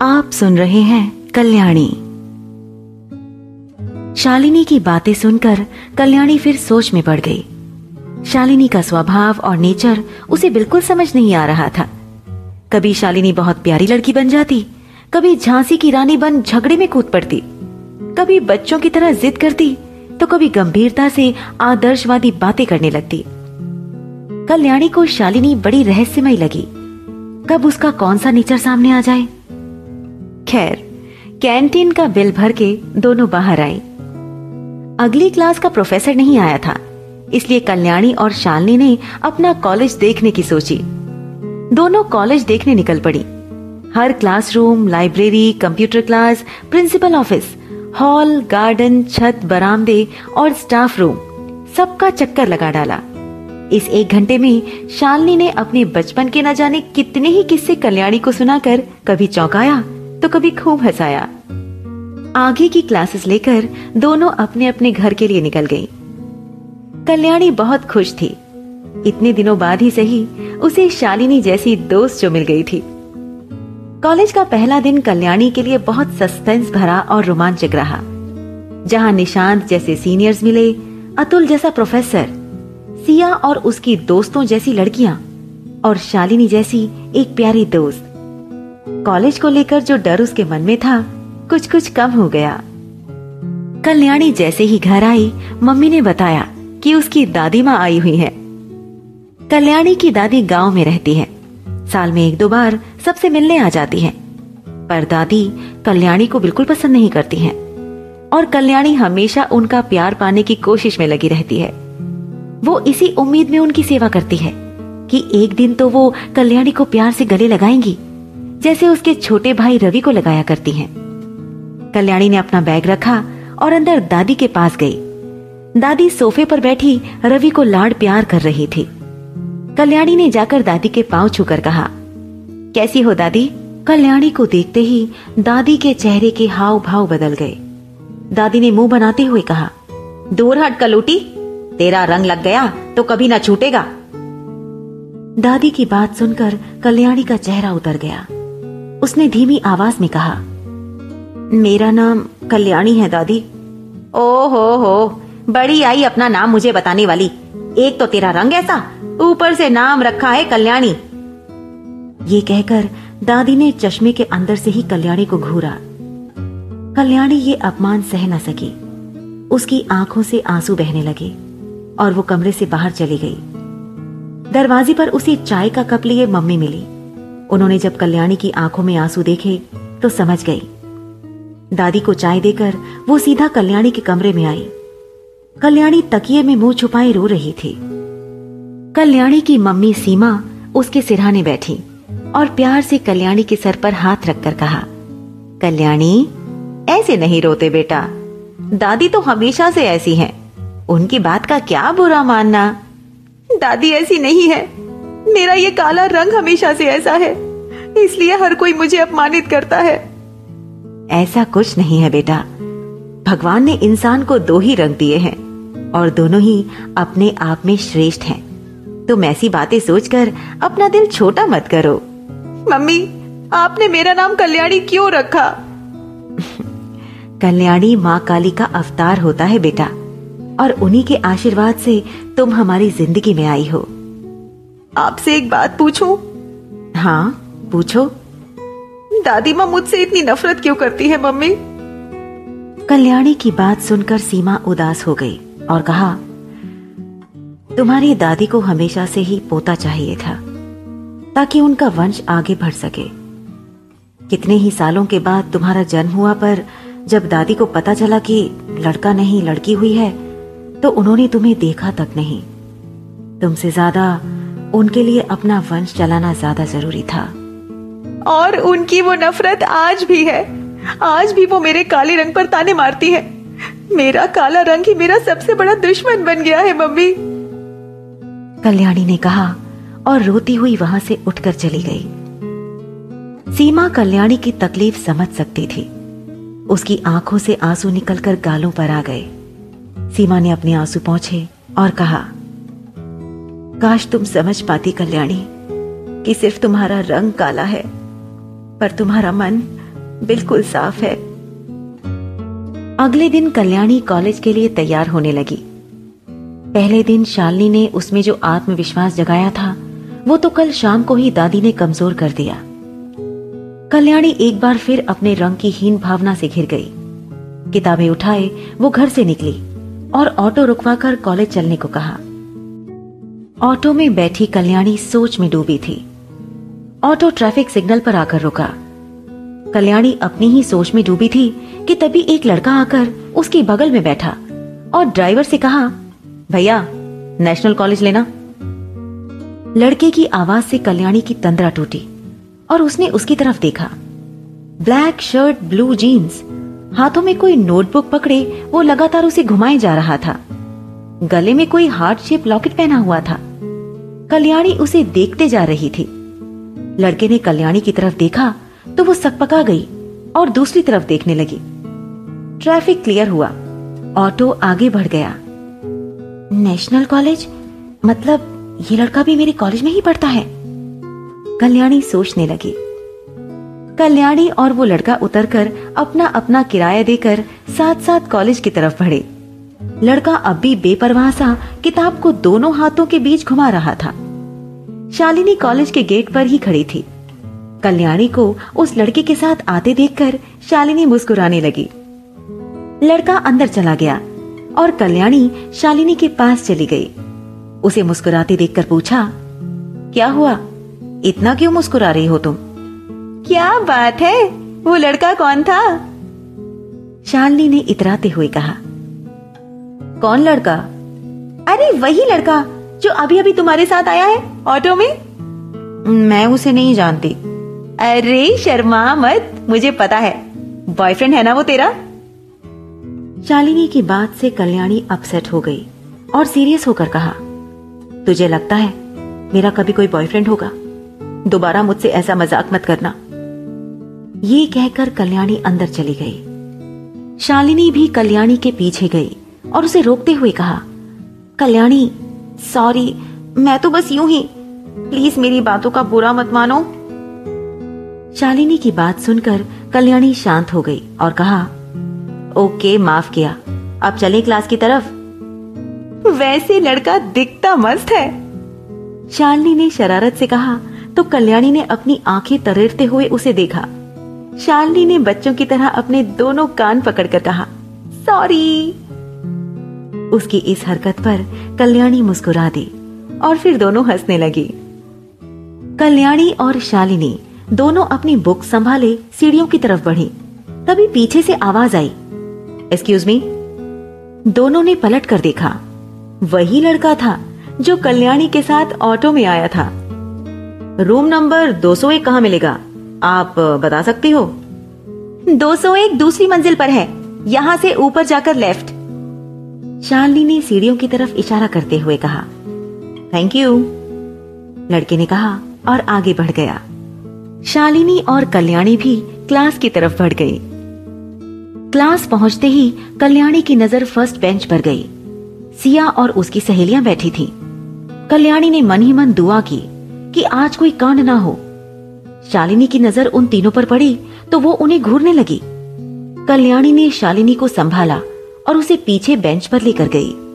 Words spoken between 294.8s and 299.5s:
कल्याणी, कि सिर्फ़ तुम्हारा रंग काला है, पर तुम्हारा